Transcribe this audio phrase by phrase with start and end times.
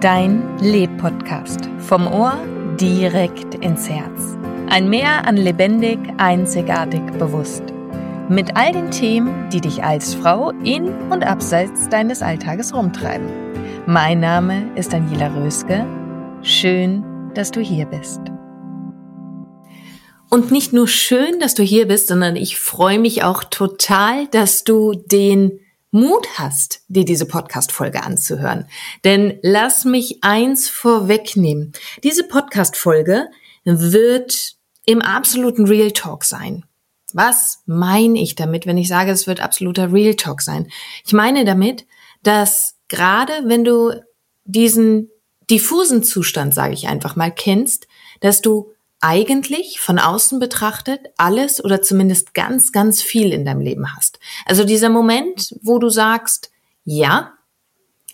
[0.00, 1.68] Dein Leb-Podcast.
[1.80, 2.38] Vom Ohr
[2.80, 4.38] direkt ins Herz.
[4.68, 7.64] Ein Meer an lebendig, einzigartig, bewusst.
[8.28, 13.26] Mit all den Themen, die dich als Frau in und abseits deines Alltages rumtreiben.
[13.86, 15.84] Mein Name ist Daniela Röske.
[16.42, 18.20] Schön, dass du hier bist.
[20.30, 24.62] Und nicht nur schön, dass du hier bist, sondern ich freue mich auch total, dass
[24.62, 25.58] du den
[25.90, 28.66] Mut hast, dir diese Podcast-Folge anzuhören.
[29.04, 31.72] Denn lass mich eins vorwegnehmen.
[32.02, 33.28] Diese Podcast-Folge
[33.64, 36.64] wird im absoluten Real Talk sein.
[37.14, 40.70] Was meine ich damit, wenn ich sage, es wird absoluter Real Talk sein?
[41.06, 41.86] Ich meine damit,
[42.22, 43.92] dass gerade wenn du
[44.44, 45.10] diesen
[45.50, 47.88] diffusen Zustand, sage ich einfach mal, kennst,
[48.20, 53.94] dass du eigentlich von außen betrachtet alles oder zumindest ganz, ganz viel in deinem Leben
[53.94, 54.18] hast.
[54.44, 56.50] Also dieser Moment, wo du sagst,
[56.84, 57.34] ja,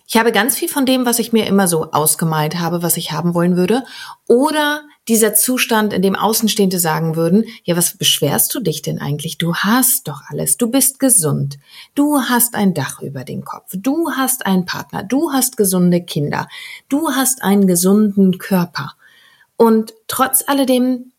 [0.07, 3.11] ich habe ganz viel von dem, was ich mir immer so ausgemalt habe, was ich
[3.11, 3.83] haben wollen würde.
[4.27, 9.39] Oder dieser Zustand, in dem Außenstehende sagen würden, ja, was beschwerst du dich denn eigentlich?
[9.39, 10.57] Du hast doch alles.
[10.57, 11.57] Du bist gesund.
[11.95, 13.71] Du hast ein Dach über den Kopf.
[13.73, 15.03] Du hast einen Partner.
[15.03, 16.47] Du hast gesunde Kinder.
[16.87, 18.93] Du hast einen gesunden Körper.
[19.57, 21.11] Und trotz alledem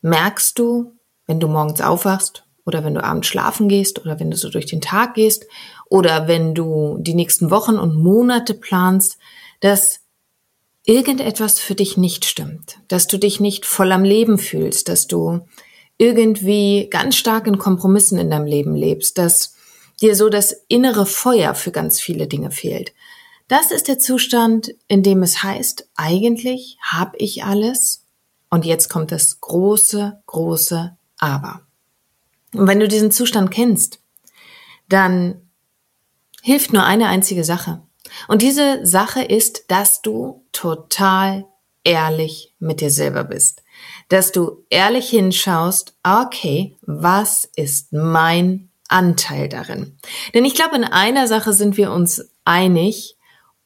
[0.00, 0.92] merkst du,
[1.26, 4.66] wenn du morgens aufwachst oder wenn du abends schlafen gehst oder wenn du so durch
[4.66, 5.46] den Tag gehst
[5.88, 9.18] oder wenn du die nächsten Wochen und Monate planst,
[9.60, 10.00] dass
[10.84, 15.40] irgendetwas für dich nicht stimmt, dass du dich nicht voll am Leben fühlst, dass du
[15.98, 19.54] irgendwie ganz stark in Kompromissen in deinem Leben lebst, dass
[20.00, 22.92] dir so das innere Feuer für ganz viele Dinge fehlt.
[23.48, 28.04] Das ist der Zustand, in dem es heißt, eigentlich habe ich alles
[28.50, 31.60] und jetzt kommt das große, große Aber.
[32.52, 34.00] Und wenn du diesen Zustand kennst,
[34.88, 35.40] dann
[36.42, 37.82] hilft nur eine einzige Sache.
[38.28, 41.44] Und diese Sache ist, dass du total
[41.84, 43.62] ehrlich mit dir selber bist.
[44.08, 49.96] Dass du ehrlich hinschaust, okay, was ist mein Anteil darin?
[50.34, 53.15] Denn ich glaube, in einer Sache sind wir uns einig,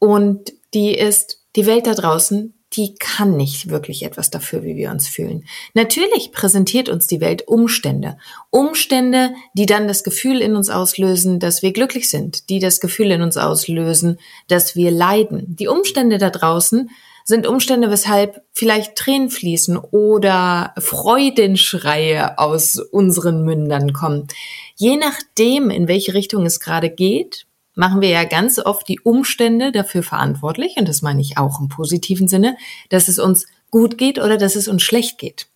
[0.01, 4.91] und die ist, die Welt da draußen, die kann nicht wirklich etwas dafür, wie wir
[4.91, 5.45] uns fühlen.
[5.75, 8.17] Natürlich präsentiert uns die Welt Umstände.
[8.51, 13.11] Umstände, die dann das Gefühl in uns auslösen, dass wir glücklich sind, die das Gefühl
[13.11, 15.57] in uns auslösen, dass wir leiden.
[15.57, 16.91] Die Umstände da draußen
[17.25, 24.29] sind Umstände, weshalb vielleicht Tränen fließen oder Freudenschreie aus unseren Mündern kommen.
[24.77, 27.47] Je nachdem, in welche Richtung es gerade geht,
[27.81, 31.69] machen wir ja ganz oft die Umstände dafür verantwortlich, und das meine ich auch im
[31.69, 32.57] positiven Sinne,
[32.91, 35.49] dass es uns gut geht oder dass es uns schlecht geht.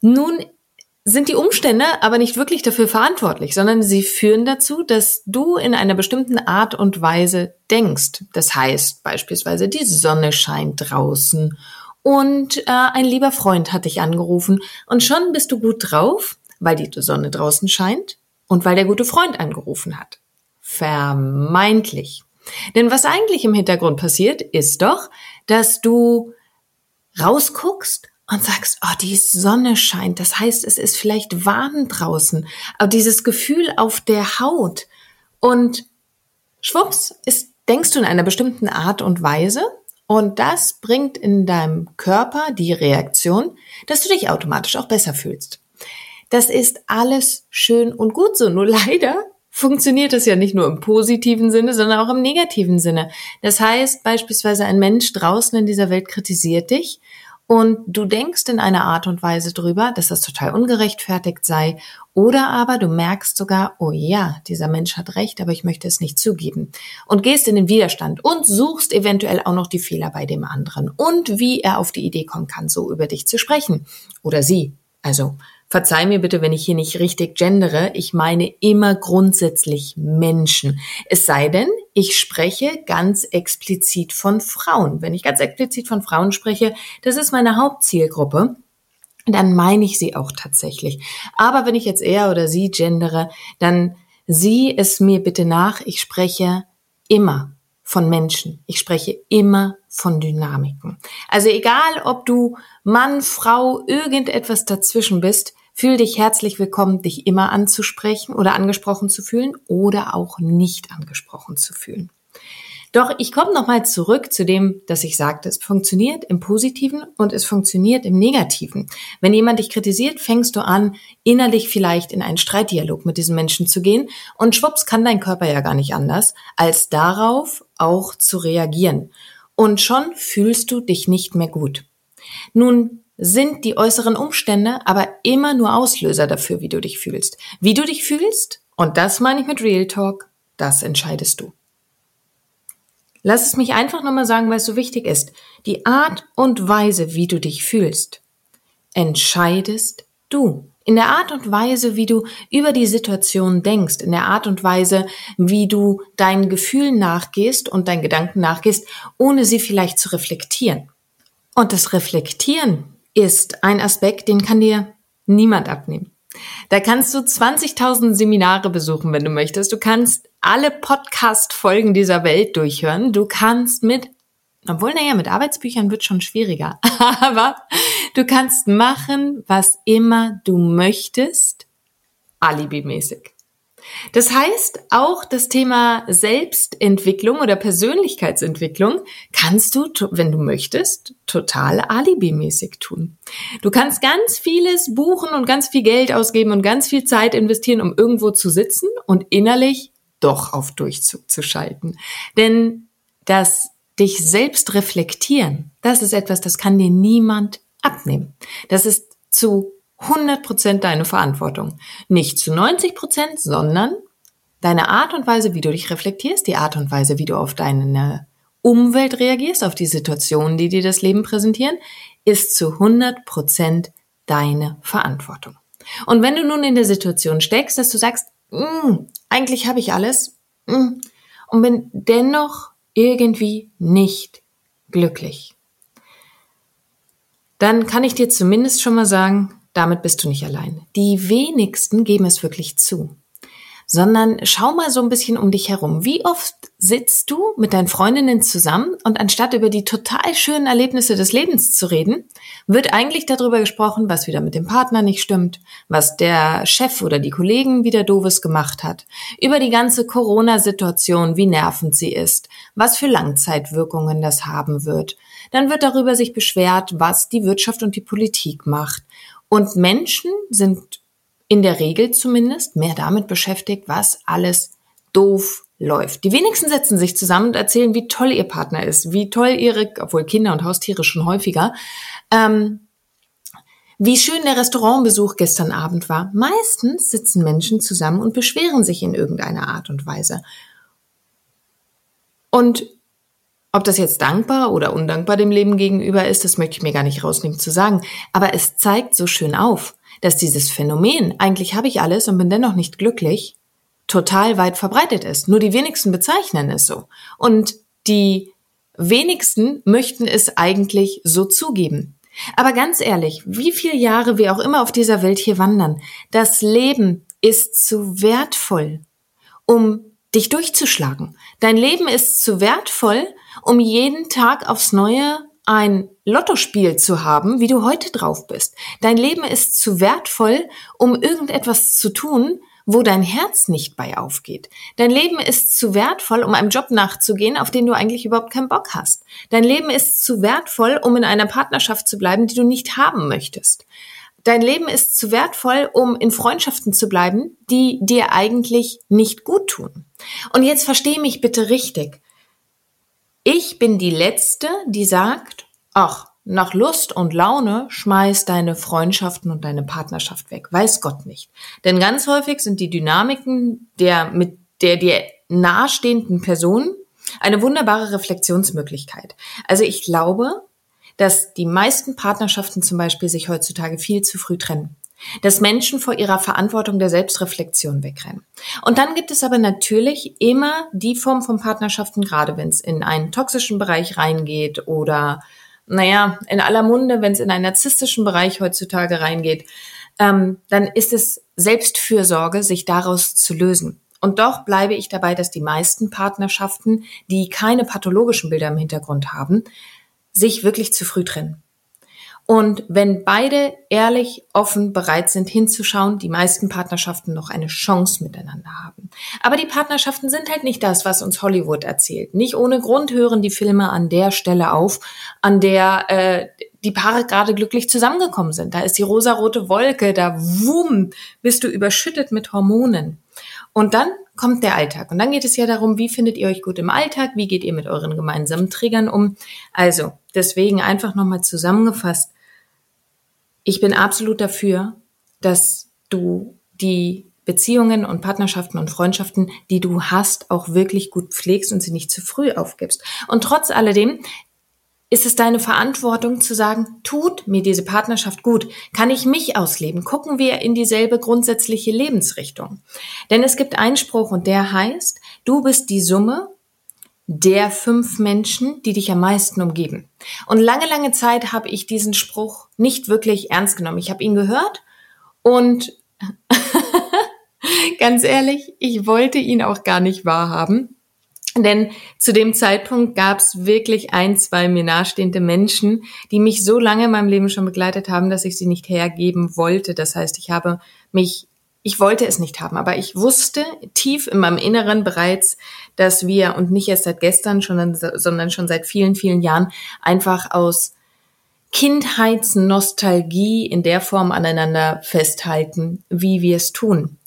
[0.00, 0.38] Nun
[1.04, 5.74] sind die Umstände aber nicht wirklich dafür verantwortlich, sondern sie führen dazu, dass du in
[5.74, 8.24] einer bestimmten Art und Weise denkst.
[8.32, 11.58] Das heißt beispielsweise, die Sonne scheint draußen
[12.02, 16.76] und äh, ein lieber Freund hat dich angerufen und schon bist du gut drauf, weil
[16.76, 18.16] die Sonne draußen scheint
[18.46, 20.18] und weil der gute Freund angerufen hat.
[20.70, 22.24] Vermeintlich.
[22.74, 25.08] Denn was eigentlich im Hintergrund passiert, ist doch,
[25.46, 26.34] dass du
[27.18, 30.20] rausguckst und sagst, oh, die Sonne scheint.
[30.20, 32.46] Das heißt, es ist vielleicht warm draußen.
[32.78, 34.86] Aber dieses Gefühl auf der Haut
[35.40, 35.86] und
[36.60, 39.62] schwupps, ist, denkst du in einer bestimmten Art und Weise
[40.06, 43.56] und das bringt in deinem Körper die Reaktion,
[43.86, 45.60] dass du dich automatisch auch besser fühlst.
[46.28, 48.50] Das ist alles schön und gut so.
[48.50, 49.24] Nur leider
[49.58, 53.10] funktioniert das ja nicht nur im positiven Sinne, sondern auch im negativen Sinne.
[53.42, 57.00] Das heißt beispielsweise ein Mensch draußen in dieser Welt kritisiert dich
[57.48, 61.76] und du denkst in einer Art und Weise drüber, dass das total ungerechtfertigt sei,
[62.14, 66.00] oder aber du merkst sogar, oh ja, dieser Mensch hat recht, aber ich möchte es
[66.00, 66.70] nicht zugeben
[67.06, 70.88] und gehst in den Widerstand und suchst eventuell auch noch die Fehler bei dem anderen
[70.88, 73.86] und wie er auf die Idee kommen kann, so über dich zu sprechen
[74.22, 74.72] oder sie.
[75.02, 75.36] Also
[75.70, 77.90] Verzeih mir bitte, wenn ich hier nicht richtig gendere.
[77.94, 80.80] Ich meine immer grundsätzlich Menschen.
[81.06, 85.02] Es sei denn, ich spreche ganz explizit von Frauen.
[85.02, 88.56] Wenn ich ganz explizit von Frauen spreche, das ist meine Hauptzielgruppe
[89.32, 91.04] dann meine ich sie auch tatsächlich.
[91.36, 93.28] Aber wenn ich jetzt er oder sie gendere,
[93.58, 95.80] dann sieh es mir bitte nach.
[95.82, 96.64] Ich spreche
[97.08, 98.62] immer von Menschen.
[98.66, 100.98] Ich spreche immer von Dynamiken.
[101.28, 107.52] Also egal, ob du Mann, Frau, irgendetwas dazwischen bist, Fühl dich herzlich willkommen, dich immer
[107.52, 112.10] anzusprechen oder angesprochen zu fühlen oder auch nicht angesprochen zu fühlen.
[112.90, 117.32] Doch ich komme nochmal zurück zu dem, dass ich sagte, es funktioniert im Positiven und
[117.32, 118.88] es funktioniert im Negativen.
[119.20, 123.68] Wenn jemand dich kritisiert, fängst du an, innerlich vielleicht in einen Streitdialog mit diesen Menschen
[123.68, 128.38] zu gehen und schwupps kann dein Körper ja gar nicht anders, als darauf auch zu
[128.38, 129.12] reagieren.
[129.54, 131.84] Und schon fühlst du dich nicht mehr gut.
[132.52, 137.36] Nun, sind die äußeren Umstände aber immer nur Auslöser dafür, wie du dich fühlst.
[137.60, 141.52] Wie du dich fühlst, und das meine ich mit Real Talk, das entscheidest du.
[143.22, 145.32] Lass es mich einfach nochmal sagen, weil es so wichtig ist.
[145.66, 148.22] Die Art und Weise, wie du dich fühlst,
[148.94, 150.70] entscheidest du.
[150.84, 154.64] In der Art und Weise, wie du über die Situation denkst, in der Art und
[154.64, 155.06] Weise,
[155.36, 158.86] wie du deinen Gefühlen nachgehst und deinen Gedanken nachgehst,
[159.18, 160.88] ohne sie vielleicht zu reflektieren.
[161.54, 164.94] Und das Reflektieren ist ein Aspekt, den kann dir
[165.26, 166.12] niemand abnehmen.
[166.68, 169.72] Da kannst du 20.000 Seminare besuchen, wenn du möchtest.
[169.72, 173.12] Du kannst alle Podcast-Folgen dieser Welt durchhören.
[173.12, 174.08] Du kannst mit,
[174.68, 176.78] obwohl, naja, mit Arbeitsbüchern wird schon schwieriger.
[177.20, 177.56] Aber
[178.14, 181.66] du kannst machen, was immer du möchtest,
[182.38, 183.34] alibimäßig.
[184.12, 189.00] Das heißt, auch das Thema Selbstentwicklung oder Persönlichkeitsentwicklung
[189.32, 193.18] kannst du, wenn du möchtest, total alibimäßig tun.
[193.62, 197.80] Du kannst ganz vieles buchen und ganz viel Geld ausgeben und ganz viel Zeit investieren,
[197.80, 201.96] um irgendwo zu sitzen und innerlich doch auf Durchzug zu schalten.
[202.36, 202.88] Denn
[203.24, 208.34] das dich selbst reflektieren, das ist etwas, das kann dir niemand abnehmen.
[208.68, 211.78] Das ist zu 100% deine Verantwortung.
[212.08, 213.94] Nicht zu 90%, sondern
[214.60, 217.54] deine Art und Weise, wie du dich reflektierst, die Art und Weise, wie du auf
[217.54, 218.26] deine
[218.62, 221.78] Umwelt reagierst, auf die Situationen, die dir das Leben präsentieren,
[222.24, 223.90] ist zu 100%
[224.26, 225.56] deine Verantwortung.
[226.06, 229.92] Und wenn du nun in der Situation steckst, dass du sagst, mm, eigentlich habe ich
[229.92, 230.36] alles
[230.66, 231.00] mm,
[231.48, 234.42] und bin dennoch irgendwie nicht
[234.90, 235.54] glücklich,
[237.58, 240.82] dann kann ich dir zumindest schon mal sagen, damit bist du nicht allein.
[240.96, 243.16] Die wenigsten geben es wirklich zu.
[243.86, 246.04] Sondern schau mal so ein bisschen um dich herum.
[246.04, 251.16] Wie oft sitzt du mit deinen Freundinnen zusammen und anstatt über die total schönen Erlebnisse
[251.16, 252.28] des Lebens zu reden,
[252.68, 257.18] wird eigentlich darüber gesprochen, was wieder mit dem Partner nicht stimmt, was der Chef oder
[257.18, 259.06] die Kollegen wieder doofes gemacht hat,
[259.40, 265.16] über die ganze Corona-Situation, wie nervend sie ist, was für Langzeitwirkungen das haben wird.
[265.50, 269.02] Dann wird darüber sich beschwert, was die Wirtschaft und die Politik macht
[269.48, 271.00] und Menschen sind
[271.48, 274.72] in der Regel zumindest mehr damit beschäftigt, was alles
[275.12, 276.24] doof läuft.
[276.24, 279.92] Die wenigsten setzen sich zusammen und erzählen, wie toll ihr Partner ist, wie toll ihre,
[280.00, 281.72] obwohl Kinder und Haustiere schon häufiger,
[282.30, 282.88] ähm,
[283.98, 286.30] wie schön der Restaurantbesuch gestern Abend war.
[286.34, 290.42] Meistens sitzen Menschen zusammen und beschweren sich in irgendeiner Art und Weise.
[292.50, 292.86] Und
[293.72, 297.02] ob das jetzt dankbar oder undankbar dem Leben gegenüber ist, das möchte ich mir gar
[297.02, 298.02] nicht rausnehmen zu sagen.
[298.32, 302.50] Aber es zeigt so schön auf, dass dieses Phänomen, eigentlich habe ich alles und bin
[302.50, 303.56] dennoch nicht glücklich,
[304.06, 305.48] total weit verbreitet ist.
[305.48, 307.04] Nur die wenigsten bezeichnen es so.
[307.36, 307.74] Und
[308.06, 308.52] die
[308.96, 312.18] wenigsten möchten es eigentlich so zugeben.
[312.56, 316.62] Aber ganz ehrlich, wie viele Jahre wir auch immer auf dieser Welt hier wandern, das
[316.62, 319.00] Leben ist zu wertvoll,
[319.66, 321.36] um dich durchzuschlagen.
[321.60, 323.26] Dein Leben ist zu wertvoll,
[323.62, 328.74] um jeden Tag aufs Neue ein Lottospiel zu haben, wie du heute drauf bist.
[329.02, 330.66] Dein Leben ist zu wertvoll,
[330.98, 334.70] um irgendetwas zu tun, wo dein Herz nicht bei aufgeht.
[334.96, 338.70] Dein Leben ist zu wertvoll, um einem Job nachzugehen, auf den du eigentlich überhaupt keinen
[338.70, 339.24] Bock hast.
[339.50, 343.28] Dein Leben ist zu wertvoll, um in einer Partnerschaft zu bleiben, die du nicht haben
[343.28, 343.84] möchtest.
[344.44, 349.66] dein Leben ist zu wertvoll, um in Freundschaften zu bleiben, die dir eigentlich nicht gut
[349.66, 350.06] tun.
[350.54, 352.22] Und jetzt versteh mich bitte richtig.
[353.50, 359.64] Ich bin die Letzte, die sagt, ach, nach Lust und Laune schmeiß deine Freundschaften und
[359.64, 360.70] deine Partnerschaft weg.
[360.70, 361.50] Weiß Gott nicht.
[361.82, 366.94] Denn ganz häufig sind die Dynamiken der mit der dir nahestehenden Person
[367.40, 369.34] eine wunderbare Reflexionsmöglichkeit.
[369.66, 370.64] Also ich glaube,
[371.16, 374.94] dass die meisten Partnerschaften zum Beispiel sich heutzutage viel zu früh trennen.
[375.42, 378.46] Dass Menschen vor ihrer Verantwortung der Selbstreflexion wegrennen.
[378.82, 383.02] Und dann gibt es aber natürlich immer die Form von Partnerschaften, gerade wenn es in
[383.02, 385.40] einen toxischen Bereich reingeht oder,
[385.86, 389.66] naja, in aller Munde, wenn es in einen narzisstischen Bereich heutzutage reingeht,
[390.18, 394.00] ähm, dann ist es Selbstfürsorge, sich daraus zu lösen.
[394.20, 399.32] Und doch bleibe ich dabei, dass die meisten Partnerschaften, die keine pathologischen Bilder im Hintergrund
[399.32, 399.64] haben,
[400.32, 401.62] sich wirklich zu früh trennen.
[402.50, 408.70] Und wenn beide ehrlich, offen bereit sind hinzuschauen, die meisten Partnerschaften noch eine Chance miteinander
[408.84, 409.10] haben.
[409.42, 412.32] Aber die Partnerschaften sind halt nicht das, was uns Hollywood erzählt.
[412.32, 415.00] Nicht ohne Grund hören die Filme an der Stelle auf,
[415.42, 416.46] an der äh,
[416.82, 418.72] die Paare gerade glücklich zusammengekommen sind.
[418.72, 421.10] Da ist die rosarote Wolke, da wumm,
[421.42, 423.18] bist du überschüttet mit Hormonen.
[423.74, 425.10] Und dann kommt der Alltag.
[425.10, 427.32] Und dann geht es ja darum, wie findet ihr euch gut im Alltag?
[427.34, 429.36] Wie geht ihr mit euren gemeinsamen Triggern um?
[429.74, 432.32] Also, deswegen einfach nochmal zusammengefasst.
[433.68, 434.96] Ich bin absolut dafür,
[435.42, 441.70] dass du die Beziehungen und Partnerschaften und Freundschaften, die du hast, auch wirklich gut pflegst
[441.70, 443.04] und sie nicht zu früh aufgibst.
[443.28, 444.20] Und trotz alledem
[445.10, 448.68] ist es deine Verantwortung zu sagen, tut mir diese Partnerschaft gut?
[448.94, 450.02] Kann ich mich ausleben?
[450.02, 452.80] Gucken wir in dieselbe grundsätzliche Lebensrichtung.
[453.30, 456.48] Denn es gibt einen Spruch und der heißt, du bist die Summe
[457.30, 460.08] der fünf Menschen, die dich am meisten umgeben.
[460.46, 463.98] Und lange, lange Zeit habe ich diesen Spruch nicht wirklich ernst genommen.
[463.98, 464.82] Ich habe ihn gehört
[465.42, 465.92] und
[467.98, 470.96] ganz ehrlich, ich wollte ihn auch gar nicht wahrhaben.
[471.54, 476.78] Denn zu dem Zeitpunkt gab es wirklich ein, zwei mir nahestehende Menschen, die mich so
[476.78, 479.92] lange in meinem Leben schon begleitet haben, dass ich sie nicht hergeben wollte.
[479.92, 480.80] Das heißt, ich habe
[481.12, 481.46] mich,
[481.82, 485.58] ich wollte es nicht haben, aber ich wusste tief in meinem Inneren bereits,
[485.98, 490.52] dass wir, und nicht erst seit gestern, schon, sondern schon seit vielen, vielen Jahren, einfach
[490.52, 490.94] aus
[491.72, 497.18] Kindheitsnostalgie in der Form aneinander festhalten, wie wir es tun.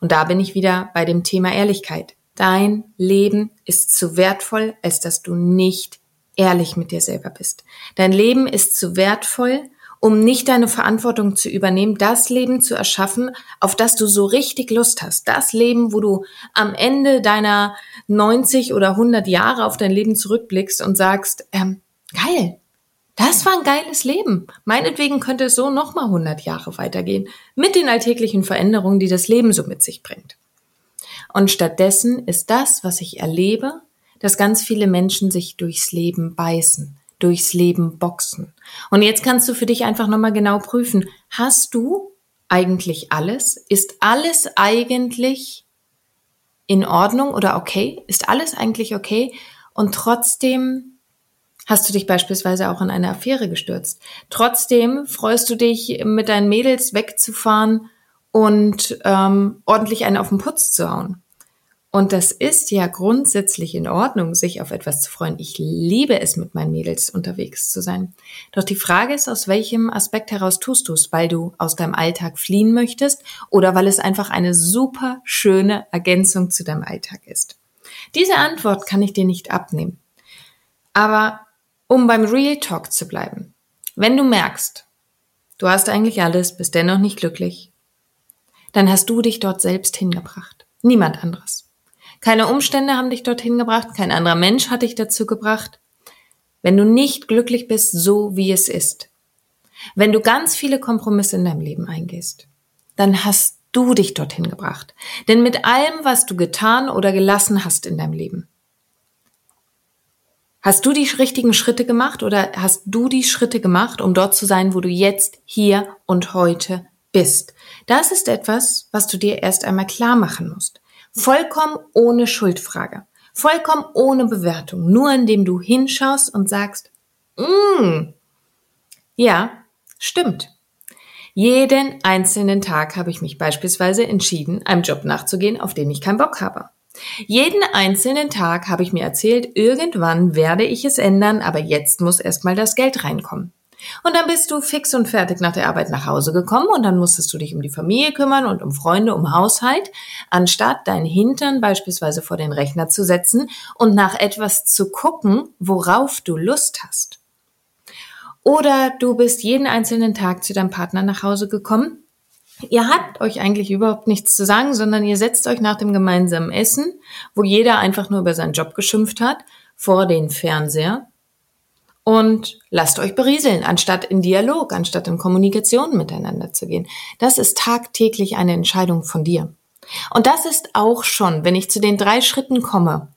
[0.00, 2.14] Und da bin ich wieder bei dem Thema Ehrlichkeit.
[2.34, 5.98] Dein Leben ist zu wertvoll, als dass du nicht
[6.36, 7.64] ehrlich mit dir selber bist.
[7.94, 9.62] Dein Leben ist zu wertvoll,
[10.00, 13.30] um nicht deine Verantwortung zu übernehmen, das Leben zu erschaffen,
[13.60, 15.28] auf das du so richtig Lust hast.
[15.28, 17.76] Das Leben, wo du am Ende deiner
[18.08, 21.82] 90 oder 100 Jahre auf dein Leben zurückblickst und sagst, ähm,
[22.14, 22.58] geil,
[23.14, 24.46] das war ein geiles Leben.
[24.64, 29.52] Meinetwegen könnte es so nochmal 100 Jahre weitergehen, mit den alltäglichen Veränderungen, die das Leben
[29.52, 30.38] so mit sich bringt.
[31.34, 33.82] Und stattdessen ist das, was ich erlebe,
[34.20, 38.52] dass ganz viele Menschen sich durchs Leben beißen, durchs Leben boxen.
[38.90, 42.10] Und jetzt kannst du für dich einfach nochmal genau prüfen, hast du
[42.48, 43.56] eigentlich alles?
[43.68, 45.64] Ist alles eigentlich
[46.66, 48.02] in Ordnung oder okay?
[48.08, 49.32] Ist alles eigentlich okay?
[49.72, 50.98] Und trotzdem
[51.66, 54.02] hast du dich beispielsweise auch in eine Affäre gestürzt.
[54.28, 57.88] Trotzdem freust du dich, mit deinen Mädels wegzufahren
[58.32, 61.22] und ähm, ordentlich einen auf den Putz zu hauen.
[61.92, 65.40] Und das ist ja grundsätzlich in Ordnung, sich auf etwas zu freuen.
[65.40, 68.14] Ich liebe es, mit meinen Mädels unterwegs zu sein.
[68.52, 71.10] Doch die Frage ist, aus welchem Aspekt heraus tust du es?
[71.10, 76.50] Weil du aus deinem Alltag fliehen möchtest oder weil es einfach eine super schöne Ergänzung
[76.50, 77.58] zu deinem Alltag ist?
[78.14, 79.98] Diese Antwort kann ich dir nicht abnehmen.
[80.92, 81.40] Aber
[81.88, 83.54] um beim Real Talk zu bleiben,
[83.96, 84.86] wenn du merkst,
[85.58, 87.72] du hast eigentlich alles, bist dennoch nicht glücklich,
[88.72, 90.66] dann hast du dich dort selbst hingebracht.
[90.82, 91.69] Niemand anderes.
[92.20, 95.80] Keine Umstände haben dich dorthin gebracht, kein anderer Mensch hat dich dazu gebracht.
[96.62, 99.08] Wenn du nicht glücklich bist, so wie es ist,
[99.94, 102.48] wenn du ganz viele Kompromisse in deinem Leben eingehst,
[102.96, 104.94] dann hast du dich dorthin gebracht.
[105.28, 108.48] Denn mit allem, was du getan oder gelassen hast in deinem Leben,
[110.60, 114.44] hast du die richtigen Schritte gemacht oder hast du die Schritte gemacht, um dort zu
[114.44, 117.54] sein, wo du jetzt, hier und heute bist.
[117.86, 120.79] Das ist etwas, was du dir erst einmal klar machen musst.
[121.12, 123.04] Vollkommen ohne Schuldfrage.
[123.32, 124.90] Vollkommen ohne Bewertung.
[124.90, 126.90] Nur indem du hinschaust und sagst,
[127.36, 128.12] mm,
[129.16, 129.50] ja,
[129.98, 130.48] stimmt.
[131.34, 136.18] Jeden einzelnen Tag habe ich mich beispielsweise entschieden, einem Job nachzugehen, auf den ich keinen
[136.18, 136.70] Bock habe.
[137.26, 142.20] Jeden einzelnen Tag habe ich mir erzählt, irgendwann werde ich es ändern, aber jetzt muss
[142.20, 143.52] erstmal das Geld reinkommen.
[144.02, 146.98] Und dann bist du fix und fertig nach der Arbeit nach Hause gekommen und dann
[146.98, 149.90] musstest du dich um die Familie kümmern und um Freunde, um Haushalt,
[150.30, 156.20] anstatt dein Hintern beispielsweise vor den Rechner zu setzen und nach etwas zu gucken, worauf
[156.20, 157.18] du Lust hast.
[158.42, 162.04] Oder du bist jeden einzelnen Tag zu deinem Partner nach Hause gekommen.
[162.68, 166.50] Ihr habt euch eigentlich überhaupt nichts zu sagen, sondern ihr setzt euch nach dem gemeinsamen
[166.50, 167.00] Essen,
[167.34, 169.38] wo jeder einfach nur über seinen Job geschimpft hat,
[169.76, 171.09] vor den Fernseher
[172.10, 176.88] und lasst euch berieseln, anstatt in Dialog, anstatt in Kommunikation miteinander zu gehen.
[177.20, 179.54] Das ist tagtäglich eine Entscheidung von dir.
[180.12, 183.14] Und das ist auch schon, wenn ich zu den drei Schritten komme,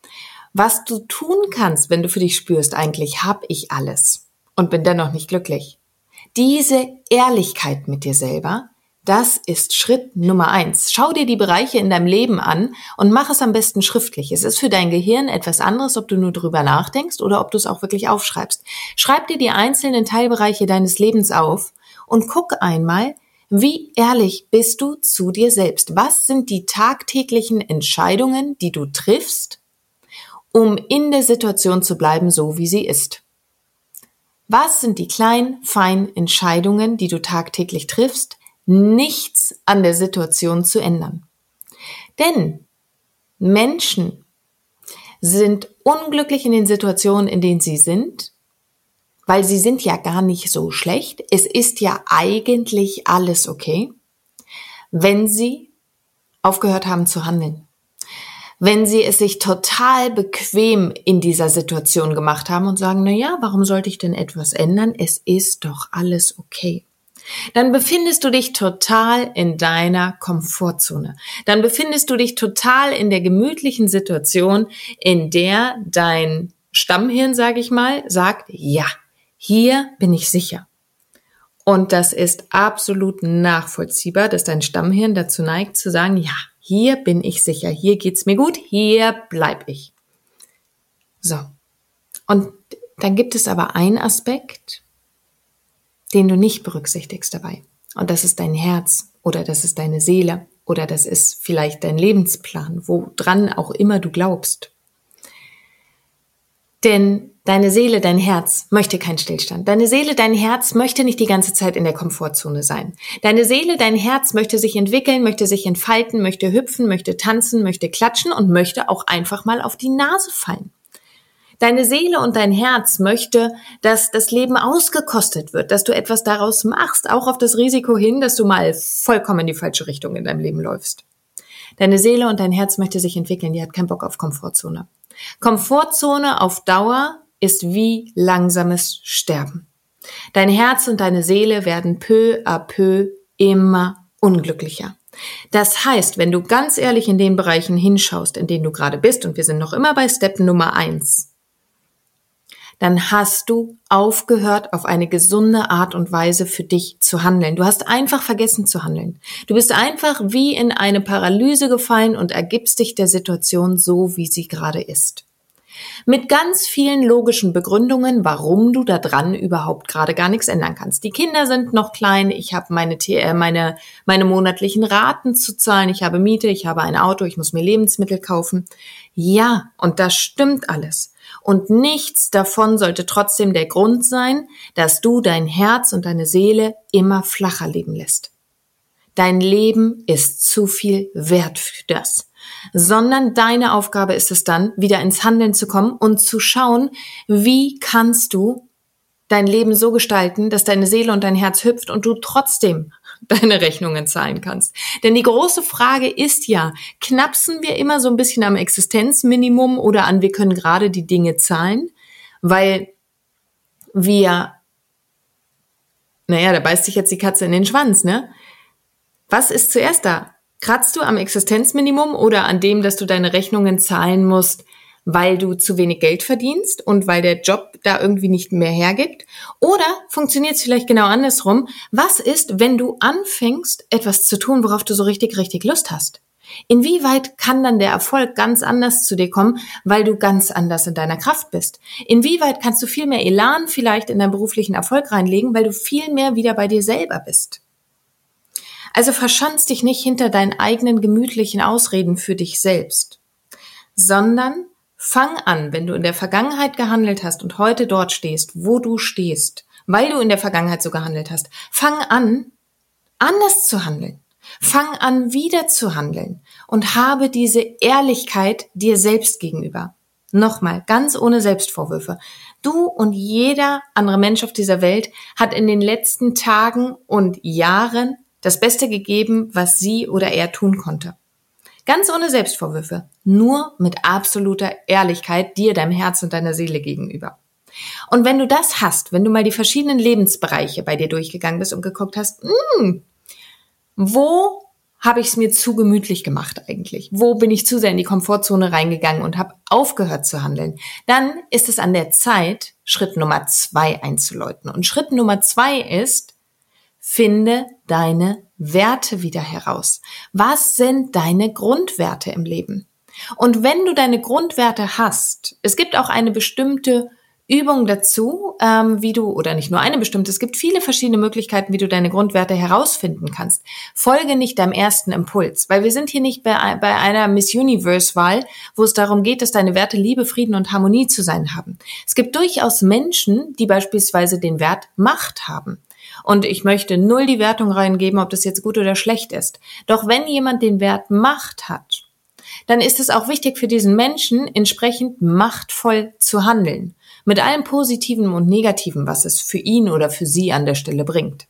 [0.54, 4.84] was du tun kannst, wenn du für dich spürst, eigentlich habe ich alles und bin
[4.84, 5.80] dennoch nicht glücklich.
[6.38, 8.70] Diese Ehrlichkeit mit dir selber,
[9.05, 10.93] das ist Schritt Nummer eins.
[10.93, 14.31] Schau dir die Bereiche in deinem Leben an und mach es am besten schriftlich.
[14.31, 17.57] Es ist für dein Gehirn etwas anderes, ob du nur drüber nachdenkst oder ob du
[17.57, 18.63] es auch wirklich aufschreibst.
[18.95, 21.74] Schreib dir die einzelnen Teilbereiche deines Lebens auf
[22.07, 23.15] und guck einmal,
[23.50, 25.95] wie ehrlich bist du zu dir selbst?
[25.98, 29.60] Was sind die tagtäglichen Entscheidungen, die du triffst,
[30.53, 33.22] um in der Situation zu bleiben, so wie sie ist?
[34.48, 40.79] Was sind die kleinen, feinen Entscheidungen, die du tagtäglich triffst, nichts an der Situation zu
[40.79, 41.24] ändern.
[42.20, 42.65] Denn
[43.39, 44.25] Menschen
[45.22, 48.32] sind unglücklich in den Situationen, in denen sie sind,
[49.25, 51.24] weil sie sind ja gar nicht so schlecht.
[51.32, 53.91] Es ist ja eigentlich alles okay,
[54.91, 55.72] wenn sie
[56.41, 57.67] aufgehört haben zu handeln.
[58.60, 63.38] Wenn sie es sich total bequem in dieser Situation gemacht haben und sagen, na ja,
[63.41, 64.93] warum sollte ich denn etwas ändern?
[64.98, 66.86] Es ist doch alles okay
[67.53, 71.15] dann befindest du dich total in deiner Komfortzone.
[71.46, 74.68] Dann befindest du dich total in der gemütlichen Situation,
[75.00, 78.86] in der dein Stammhirn, sage ich mal, sagt, ja,
[79.38, 80.68] hier bin ich sicher.
[81.65, 87.24] Und das ist absolut nachvollziehbar, dass dein Stammhirn dazu neigt zu sagen, ja, hier bin
[87.24, 89.94] ich sicher, hier geht's mir gut, hier bleib ich.
[91.22, 91.40] So.
[92.27, 92.53] Und
[92.98, 94.82] dann gibt es aber einen Aspekt,
[96.14, 97.64] den du nicht berücksichtigst dabei.
[97.96, 101.98] Und das ist dein Herz oder das ist deine Seele oder das ist vielleicht dein
[101.98, 104.72] Lebensplan, woran auch immer du glaubst.
[106.84, 109.68] Denn deine Seele, dein Herz möchte keinen Stillstand.
[109.68, 112.94] Deine Seele, dein Herz möchte nicht die ganze Zeit in der Komfortzone sein.
[113.22, 117.90] Deine Seele, dein Herz möchte sich entwickeln, möchte sich entfalten, möchte hüpfen, möchte tanzen, möchte
[117.90, 120.72] klatschen und möchte auch einfach mal auf die Nase fallen.
[121.64, 126.66] Deine Seele und dein Herz möchte, dass das Leben ausgekostet wird, dass du etwas daraus
[126.66, 130.26] machst, auch auf das Risiko hin, dass du mal vollkommen in die falsche Richtung in
[130.26, 131.06] deinem Leben läufst.
[131.78, 134.90] Deine Seele und dein Herz möchte sich entwickeln, die hat keinen Bock auf Komfortzone.
[135.40, 139.66] Komfortzone auf Dauer ist wie langsames Sterben.
[140.34, 144.98] Dein Herz und deine Seele werden peu à peu immer unglücklicher.
[145.52, 149.24] Das heißt, wenn du ganz ehrlich in den Bereichen hinschaust, in denen du gerade bist,
[149.24, 151.32] und wir sind noch immer bei Step Nummer eins,
[152.83, 157.55] dann hast du aufgehört, auf eine gesunde Art und Weise für dich zu handeln.
[157.55, 159.19] Du hast einfach vergessen zu handeln.
[159.48, 164.27] Du bist einfach wie in eine Paralyse gefallen und ergibst dich der Situation so, wie
[164.27, 165.24] sie gerade ist.
[166.05, 171.03] Mit ganz vielen logischen Begründungen, warum du da dran überhaupt gerade gar nichts ändern kannst.
[171.03, 175.89] Die Kinder sind noch klein, ich habe meine, äh, meine, meine monatlichen Raten zu zahlen,
[175.89, 178.65] ich habe Miete, ich habe ein Auto, ich muss mir Lebensmittel kaufen.
[179.13, 181.13] Ja, und das stimmt alles.
[181.41, 186.75] Und nichts davon sollte trotzdem der Grund sein, dass du dein Herz und deine Seele
[186.91, 188.31] immer flacher leben lässt.
[189.15, 192.29] Dein Leben ist zu viel wert für das.
[192.74, 196.90] Sondern deine Aufgabe ist es dann, wieder ins Handeln zu kommen und zu schauen,
[197.27, 198.70] wie kannst du
[199.34, 203.62] dein Leben so gestalten, dass deine Seele und dein Herz hüpft und du trotzdem deine
[203.62, 204.75] Rechnungen zahlen kannst.
[205.03, 210.06] Denn die große Frage ist ja, knapsen wir immer so ein bisschen am Existenzminimum oder
[210.06, 211.90] an, wir können gerade die Dinge zahlen,
[212.42, 212.90] weil
[213.94, 214.53] wir,
[216.27, 218.29] naja, da beißt sich jetzt die Katze in den Schwanz, ne?
[219.29, 220.32] Was ist zuerst da?
[220.64, 224.64] Kratzt du am Existenzminimum oder an dem, dass du deine Rechnungen zahlen musst,
[225.04, 229.26] weil du zu wenig Geld verdienst und weil der Job da irgendwie nicht mehr hergibt?
[229.60, 231.68] Oder funktioniert es vielleicht genau andersrum?
[231.92, 236.22] Was ist, wenn du anfängst, etwas zu tun, worauf du so richtig, richtig Lust hast?
[236.70, 240.94] Inwieweit kann dann der Erfolg ganz anders zu dir kommen, weil du ganz anders in
[240.94, 241.82] deiner Kraft bist?
[242.08, 246.14] Inwieweit kannst du viel mehr Elan vielleicht in deinen beruflichen Erfolg reinlegen, weil du viel
[246.14, 247.63] mehr wieder bei dir selber bist?
[248.94, 253.20] Also verschanz dich nicht hinter deinen eigenen gemütlichen Ausreden für dich selbst,
[253.96, 254.68] sondern
[255.06, 258.98] Fang an, wenn du in der Vergangenheit gehandelt hast und heute dort stehst, wo du
[258.98, 261.50] stehst, weil du in der Vergangenheit so gehandelt hast.
[261.72, 262.53] Fang an,
[263.20, 264.22] anders zu handeln.
[264.62, 269.94] Fang an, wieder zu handeln und habe diese Ehrlichkeit dir selbst gegenüber.
[270.32, 272.18] Nochmal, ganz ohne Selbstvorwürfe.
[272.62, 278.16] Du und jeder andere Mensch auf dieser Welt hat in den letzten Tagen und Jahren
[278.44, 281.16] das Beste gegeben, was sie oder er tun konnte.
[281.86, 287.40] Ganz ohne Selbstvorwürfe, nur mit absoluter Ehrlichkeit dir, deinem Herz und deiner Seele gegenüber.
[288.12, 291.74] Und wenn du das hast, wenn du mal die verschiedenen Lebensbereiche bei dir durchgegangen bist
[291.74, 293.03] und geguckt hast, mh, hm,
[293.96, 294.62] wo
[295.00, 297.10] habe ich es mir zu gemütlich gemacht eigentlich?
[297.12, 300.77] Wo bin ich zu sehr in die Komfortzone reingegangen und habe aufgehört zu handeln?
[301.08, 304.72] Dann ist es an der Zeit, Schritt Nummer zwei einzuläuten.
[304.72, 306.32] Und Schritt Nummer zwei ist,
[307.05, 310.01] finde deine Werte wieder heraus.
[310.31, 312.87] Was sind deine Grundwerte im Leben?
[313.35, 317.09] Und wenn du deine Grundwerte hast, es gibt auch eine bestimmte
[317.50, 321.74] Übung dazu, ähm, wie du, oder nicht nur eine bestimmte, es gibt viele verschiedene Möglichkeiten,
[321.74, 323.63] wie du deine Grundwerte herausfinden kannst.
[323.94, 328.46] Folge nicht deinem ersten Impuls, weil wir sind hier nicht bei, bei einer Miss Universe-Wahl,
[328.77, 331.77] wo es darum geht, dass deine Werte Liebe, Frieden und Harmonie zu sein haben.
[332.07, 335.79] Es gibt durchaus Menschen, die beispielsweise den Wert Macht haben.
[336.24, 339.59] Und ich möchte null die Wertung reingeben, ob das jetzt gut oder schlecht ist.
[339.88, 342.03] Doch wenn jemand den Wert Macht hat,
[342.68, 348.33] dann ist es auch wichtig für diesen Menschen, entsprechend machtvoll zu handeln mit allem Positiven
[348.33, 351.48] und Negativen, was es für ihn oder für sie an der Stelle bringt.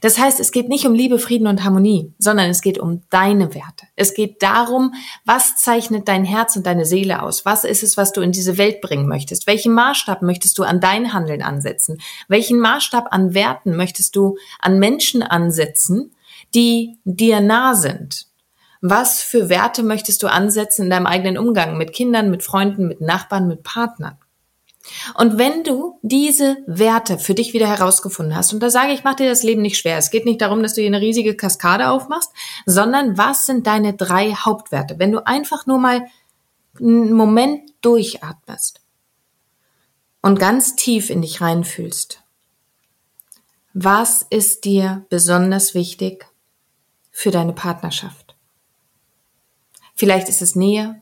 [0.00, 3.54] Das heißt, es geht nicht um Liebe, Frieden und Harmonie, sondern es geht um deine
[3.54, 3.86] Werte.
[3.96, 7.44] Es geht darum, was zeichnet dein Herz und deine Seele aus?
[7.44, 9.46] Was ist es, was du in diese Welt bringen möchtest?
[9.46, 12.00] Welchen Maßstab möchtest du an dein Handeln ansetzen?
[12.28, 16.14] Welchen Maßstab an Werten möchtest du an Menschen ansetzen,
[16.54, 18.26] die dir nah sind?
[18.80, 23.00] Was für Werte möchtest du ansetzen in deinem eigenen Umgang mit Kindern, mit Freunden, mit
[23.00, 24.18] Nachbarn, mit Partnern?
[25.14, 29.14] Und wenn du diese Werte für dich wieder herausgefunden hast, und da sage ich, mach
[29.14, 29.98] dir das Leben nicht schwer.
[29.98, 32.30] Es geht nicht darum, dass du hier eine riesige Kaskade aufmachst,
[32.66, 34.98] sondern was sind deine drei Hauptwerte?
[34.98, 36.06] Wenn du einfach nur mal
[36.78, 38.80] einen Moment durchatmest
[40.22, 42.22] und ganz tief in dich reinfühlst.
[43.74, 46.26] Was ist dir besonders wichtig
[47.10, 48.36] für deine Partnerschaft?
[49.94, 51.00] Vielleicht ist es Nähe,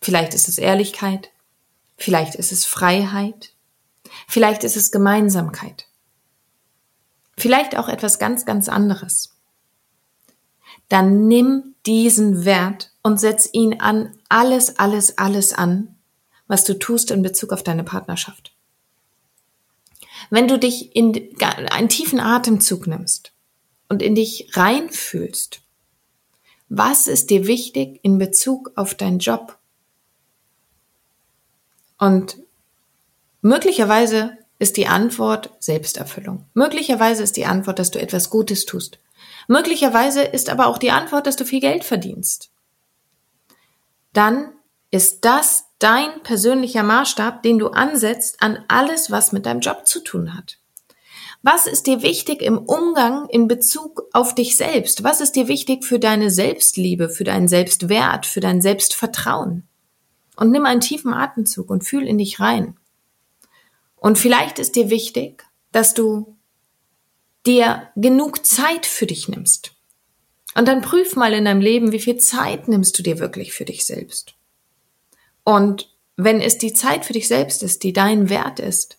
[0.00, 1.30] vielleicht ist es Ehrlichkeit,
[1.96, 3.52] Vielleicht ist es Freiheit.
[4.28, 5.86] Vielleicht ist es Gemeinsamkeit.
[7.36, 9.36] Vielleicht auch etwas ganz, ganz anderes.
[10.88, 15.96] Dann nimm diesen Wert und setz ihn an alles, alles, alles an,
[16.46, 18.52] was du tust in Bezug auf deine Partnerschaft.
[20.30, 21.36] Wenn du dich in
[21.70, 23.32] einen tiefen Atemzug nimmst
[23.88, 25.60] und in dich reinfühlst,
[26.68, 29.58] was ist dir wichtig in Bezug auf deinen Job,
[31.98, 32.38] und
[33.42, 36.46] möglicherweise ist die Antwort Selbsterfüllung.
[36.54, 38.98] Möglicherweise ist die Antwort, dass du etwas Gutes tust.
[39.48, 42.50] Möglicherweise ist aber auch die Antwort, dass du viel Geld verdienst.
[44.12, 44.52] Dann
[44.90, 50.00] ist das dein persönlicher Maßstab, den du ansetzt an alles, was mit deinem Job zu
[50.00, 50.58] tun hat.
[51.42, 55.04] Was ist dir wichtig im Umgang in Bezug auf dich selbst?
[55.04, 59.68] Was ist dir wichtig für deine Selbstliebe, für deinen Selbstwert, für dein Selbstvertrauen?
[60.36, 62.76] Und nimm einen tiefen Atemzug und fühl in dich rein.
[63.96, 66.36] Und vielleicht ist dir wichtig, dass du
[67.46, 69.72] dir genug Zeit für dich nimmst.
[70.54, 73.64] Und dann prüf mal in deinem Leben, wie viel Zeit nimmst du dir wirklich für
[73.64, 74.34] dich selbst.
[75.44, 78.98] Und wenn es die Zeit für dich selbst ist, die dein Wert ist,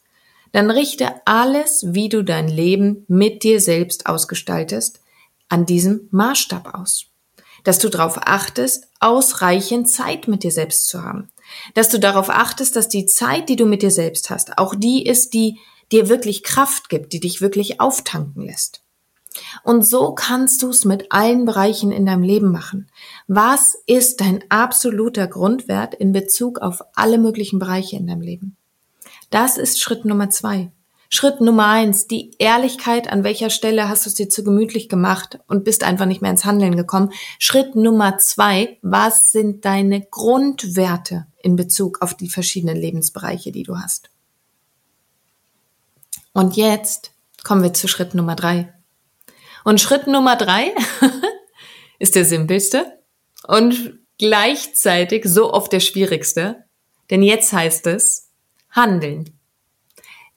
[0.52, 5.02] dann richte alles, wie du dein Leben mit dir selbst ausgestaltest,
[5.50, 7.08] an diesem Maßstab aus
[7.67, 11.27] dass du darauf achtest, ausreichend Zeit mit dir selbst zu haben.
[11.73, 15.06] Dass du darauf achtest, dass die Zeit, die du mit dir selbst hast, auch die
[15.06, 15.60] ist, die
[15.91, 18.84] dir wirklich Kraft gibt, die dich wirklich auftanken lässt.
[19.65, 22.89] Und so kannst du es mit allen Bereichen in deinem Leben machen.
[23.27, 28.56] Was ist dein absoluter Grundwert in Bezug auf alle möglichen Bereiche in deinem Leben?
[29.30, 30.71] Das ist Schritt Nummer zwei.
[31.10, 35.39] Schritt Nummer eins, die Ehrlichkeit, an welcher Stelle hast du es dir zu gemütlich gemacht
[35.48, 37.12] und bist einfach nicht mehr ins Handeln gekommen.
[37.39, 43.78] Schritt Nummer zwei, was sind deine Grundwerte in Bezug auf die verschiedenen Lebensbereiche, die du
[43.78, 44.10] hast?
[46.34, 47.12] Und jetzt
[47.43, 48.74] kommen wir zu Schritt Nummer drei.
[49.63, 50.74] Und Schritt Nummer drei
[52.00, 53.00] ist der simpelste
[53.48, 56.65] und gleichzeitig so oft der schwierigste,
[57.10, 58.30] denn jetzt heißt es
[58.72, 59.37] handeln.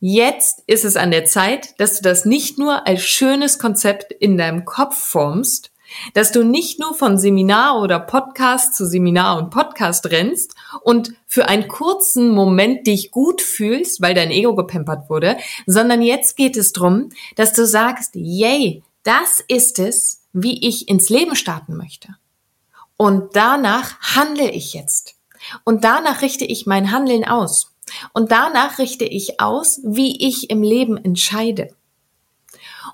[0.02, 4.38] Jetzt ist es an der Zeit, dass du das nicht nur als schönes Konzept in
[4.38, 5.70] deinem Kopf formst,
[6.14, 11.48] Dass du nicht nur von Seminar oder Podcast zu Seminar und Podcast rennst und für
[11.48, 15.36] einen kurzen Moment dich gut fühlst, weil dein Ego gepempert wurde,
[15.66, 21.08] sondern jetzt geht es drum, dass du sagst, yay, das ist es, wie ich ins
[21.08, 22.14] Leben starten möchte.
[22.96, 25.16] Und danach handle ich jetzt.
[25.64, 27.69] Und danach richte ich mein Handeln aus.
[28.12, 31.74] Und danach richte ich aus, wie ich im Leben entscheide.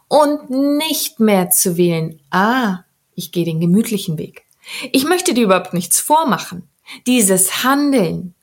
[0.08, 4.44] Und nicht mehr zu wählen, ah, ich gehe den gemütlichen Weg.
[4.92, 6.68] Ich möchte dir überhaupt nichts vormachen.
[7.06, 8.34] Dieses Handeln,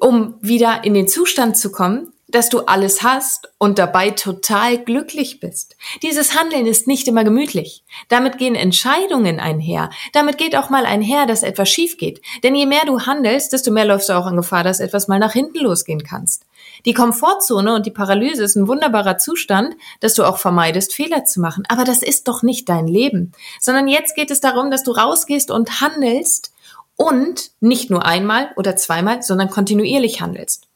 [0.00, 5.40] um wieder in den Zustand zu kommen, dass du alles hast und dabei total glücklich
[5.40, 5.76] bist.
[6.02, 7.84] Dieses Handeln ist nicht immer gemütlich.
[8.08, 9.90] Damit gehen Entscheidungen einher.
[10.12, 12.20] Damit geht auch mal einher, dass etwas schief geht.
[12.42, 15.18] Denn je mehr du handelst, desto mehr läufst du auch in Gefahr, dass etwas mal
[15.18, 16.44] nach hinten losgehen kannst.
[16.84, 21.40] Die Komfortzone und die Paralyse ist ein wunderbarer Zustand, dass du auch vermeidest, Fehler zu
[21.40, 21.64] machen.
[21.68, 23.32] Aber das ist doch nicht dein Leben.
[23.58, 26.52] Sondern jetzt geht es darum, dass du rausgehst und handelst
[26.96, 30.67] und nicht nur einmal oder zweimal, sondern kontinuierlich handelst.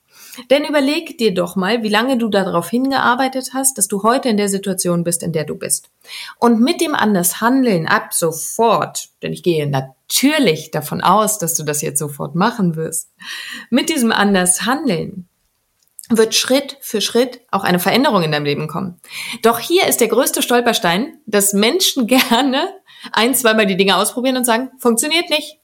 [0.50, 4.36] Denn überleg dir doch mal, wie lange du darauf hingearbeitet hast, dass du heute in
[4.36, 5.90] der Situation bist, in der du bist.
[6.38, 11.64] Und mit dem anders Handeln ab sofort, denn ich gehe natürlich davon aus, dass du
[11.64, 13.10] das jetzt sofort machen wirst,
[13.68, 15.28] mit diesem anders Handeln
[16.08, 19.00] wird Schritt für Schritt auch eine Veränderung in deinem Leben kommen.
[19.42, 22.68] Doch hier ist der größte Stolperstein, dass Menschen gerne
[23.12, 25.58] ein, zweimal die Dinge ausprobieren und sagen, funktioniert nicht.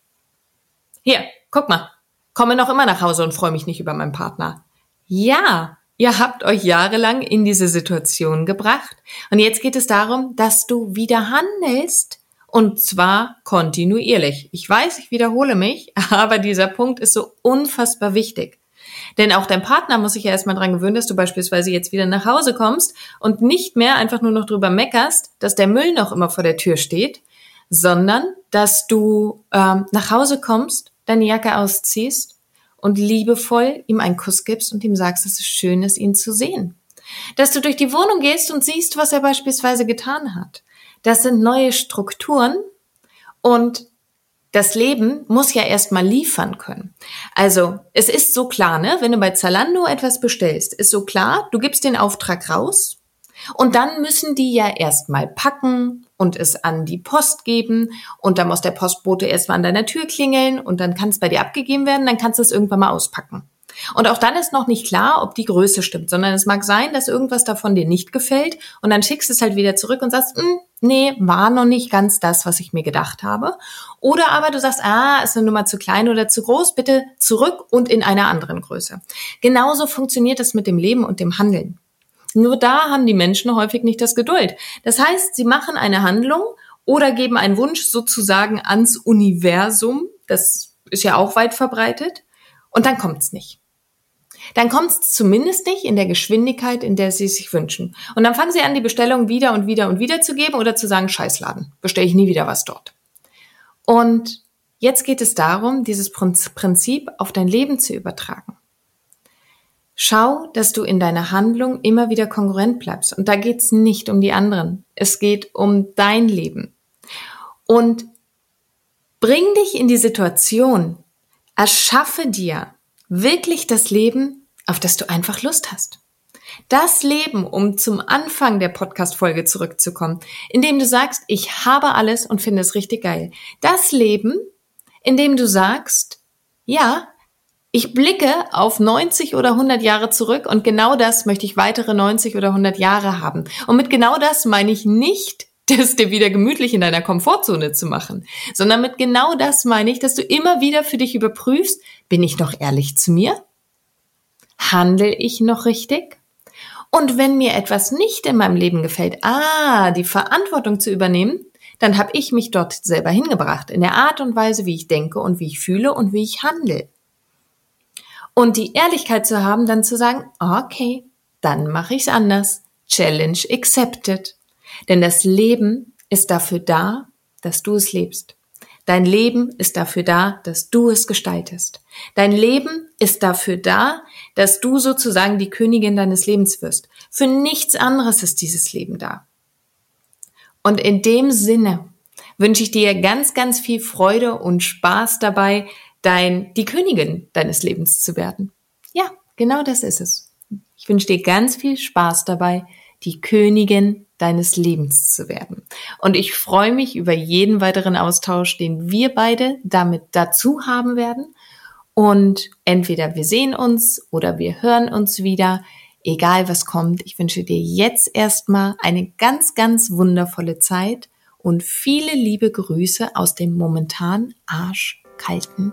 [1.03, 1.91] Hier, guck mal,
[2.39, 4.65] komme noch immer nach Hause und freue mich nicht über meinen Partner.
[5.09, 8.97] Ja, ihr habt euch jahrelang in diese Situation gebracht
[9.33, 14.51] und jetzt geht es darum, dass du wieder handelst und zwar kontinuierlich.
[14.53, 18.61] Ich weiß, ich wiederhole mich, aber dieser Punkt ist so unfassbar wichtig.
[19.19, 22.07] Denn auch dein Partner muss sich ja erstmal dran gewöhnen, dass du beispielsweise jetzt wieder
[22.07, 26.13] nach Hause kommst und nicht mehr einfach nur noch drüber meckerst, dass der Müll noch
[26.13, 27.21] immer vor der Tür steht,
[27.69, 28.23] sondern
[28.53, 32.37] dass du ähm, nach Hause kommst deine Jacke ausziehst
[32.77, 36.33] und liebevoll ihm einen Kuss gibst und ihm sagst, dass es schön ist, ihn zu
[36.33, 36.77] sehen.
[37.37, 40.63] Dass du durch die Wohnung gehst und siehst, was er beispielsweise getan hat.
[41.03, 42.57] Das sind neue Strukturen
[43.41, 43.87] und
[44.53, 46.95] das Leben muss ja erstmal liefern können.
[47.35, 48.97] Also, es ist so klar, ne?
[49.01, 52.99] Wenn du bei Zalando etwas bestellst, ist so klar, du gibst den Auftrag raus
[53.55, 58.49] und dann müssen die ja erstmal packen und es an die Post geben und dann
[58.49, 61.87] muss der Postbote erstmal an deiner Tür klingeln und dann kann es bei dir abgegeben
[61.87, 63.49] werden, dann kannst du es irgendwann mal auspacken.
[63.95, 66.93] Und auch dann ist noch nicht klar, ob die Größe stimmt, sondern es mag sein,
[66.93, 70.11] dass irgendwas davon dir nicht gefällt und dann schickst du es halt wieder zurück und
[70.11, 73.57] sagst, hm, nee, war noch nicht ganz das, was ich mir gedacht habe.
[74.01, 77.67] Oder aber du sagst, ah, ist eine Nummer zu klein oder zu groß, bitte zurück
[77.71, 79.01] und in einer anderen Größe.
[79.41, 81.79] Genauso funktioniert es mit dem Leben und dem Handeln.
[82.35, 84.57] Nur da haben die Menschen häufig nicht das Geduld.
[84.83, 86.43] Das heißt, sie machen eine Handlung
[86.85, 90.07] oder geben einen Wunsch sozusagen ans Universum.
[90.27, 92.25] Das ist ja auch weit verbreitet.
[92.71, 93.61] Und dann kommt's nicht.
[94.55, 97.97] Dann kommt's zumindest nicht in der Geschwindigkeit, in der sie sich wünschen.
[98.15, 100.77] Und dann fangen sie an, die Bestellung wieder und wieder und wieder zu geben oder
[100.77, 102.95] zu sagen, Scheißladen, bestelle ich nie wieder was dort.
[103.85, 104.43] Und
[104.79, 108.58] jetzt geht es darum, dieses Prinzip auf dein Leben zu übertragen.
[110.01, 113.19] Schau, dass du in deiner Handlung immer wieder kongruent bleibst.
[113.19, 114.85] Und da geht's nicht um die anderen.
[114.95, 116.73] Es geht um dein Leben.
[117.67, 118.05] Und
[119.19, 120.99] bring dich in die Situation,
[121.57, 122.73] erschaffe dir
[123.09, 125.99] wirklich das Leben, auf das du einfach Lust hast.
[126.69, 132.25] Das Leben, um zum Anfang der Podcast-Folge zurückzukommen, in dem du sagst, ich habe alles
[132.25, 133.33] und finde es richtig geil.
[133.61, 134.39] Das Leben,
[135.03, 136.23] in dem du sagst,
[136.67, 137.09] ja,
[137.79, 142.35] ich blicke auf 90 oder 100 Jahre zurück und genau das möchte ich weitere 90
[142.35, 143.45] oder 100 Jahre haben.
[143.69, 147.87] Und mit genau das meine ich nicht, das dir wieder gemütlich in deiner Komfortzone zu
[147.87, 152.21] machen, sondern mit genau das meine ich, dass du immer wieder für dich überprüfst, bin
[152.25, 153.45] ich noch ehrlich zu mir?
[154.59, 156.17] Handle ich noch richtig?
[156.91, 161.47] Und wenn mir etwas nicht in meinem Leben gefällt, ah, die Verantwortung zu übernehmen,
[161.79, 165.21] dann habe ich mich dort selber hingebracht, in der Art und Weise, wie ich denke
[165.21, 166.89] und wie ich fühle und wie ich handle.
[168.39, 171.03] Und die Ehrlichkeit zu haben, dann zu sagen, okay,
[171.41, 172.63] dann mache ich es anders.
[172.87, 174.37] Challenge accepted.
[174.89, 177.09] Denn das Leben ist dafür da,
[177.41, 178.37] dass du es lebst.
[178.85, 181.83] Dein Leben ist dafür da, dass du es gestaltest.
[182.15, 184.03] Dein Leben ist dafür da,
[184.37, 186.89] dass du sozusagen die Königin deines Lebens wirst.
[187.11, 189.27] Für nichts anderes ist dieses Leben da.
[190.63, 191.89] Und in dem Sinne
[192.37, 195.67] wünsche ich dir ganz, ganz viel Freude und Spaß dabei,
[196.03, 198.53] dein, die Königin deines Lebens zu werden.
[198.93, 200.33] Ja, genau das ist es.
[200.77, 202.65] Ich wünsche dir ganz viel Spaß dabei,
[203.03, 205.63] die Königin deines Lebens zu werden.
[206.01, 211.35] Und ich freue mich über jeden weiteren Austausch, den wir beide damit dazu haben werden.
[211.95, 215.65] Und entweder wir sehen uns oder wir hören uns wieder.
[216.05, 221.09] Egal was kommt, ich wünsche dir jetzt erstmal eine ganz, ganz wundervolle Zeit
[221.39, 225.73] und viele liebe Grüße aus dem momentan arschkalten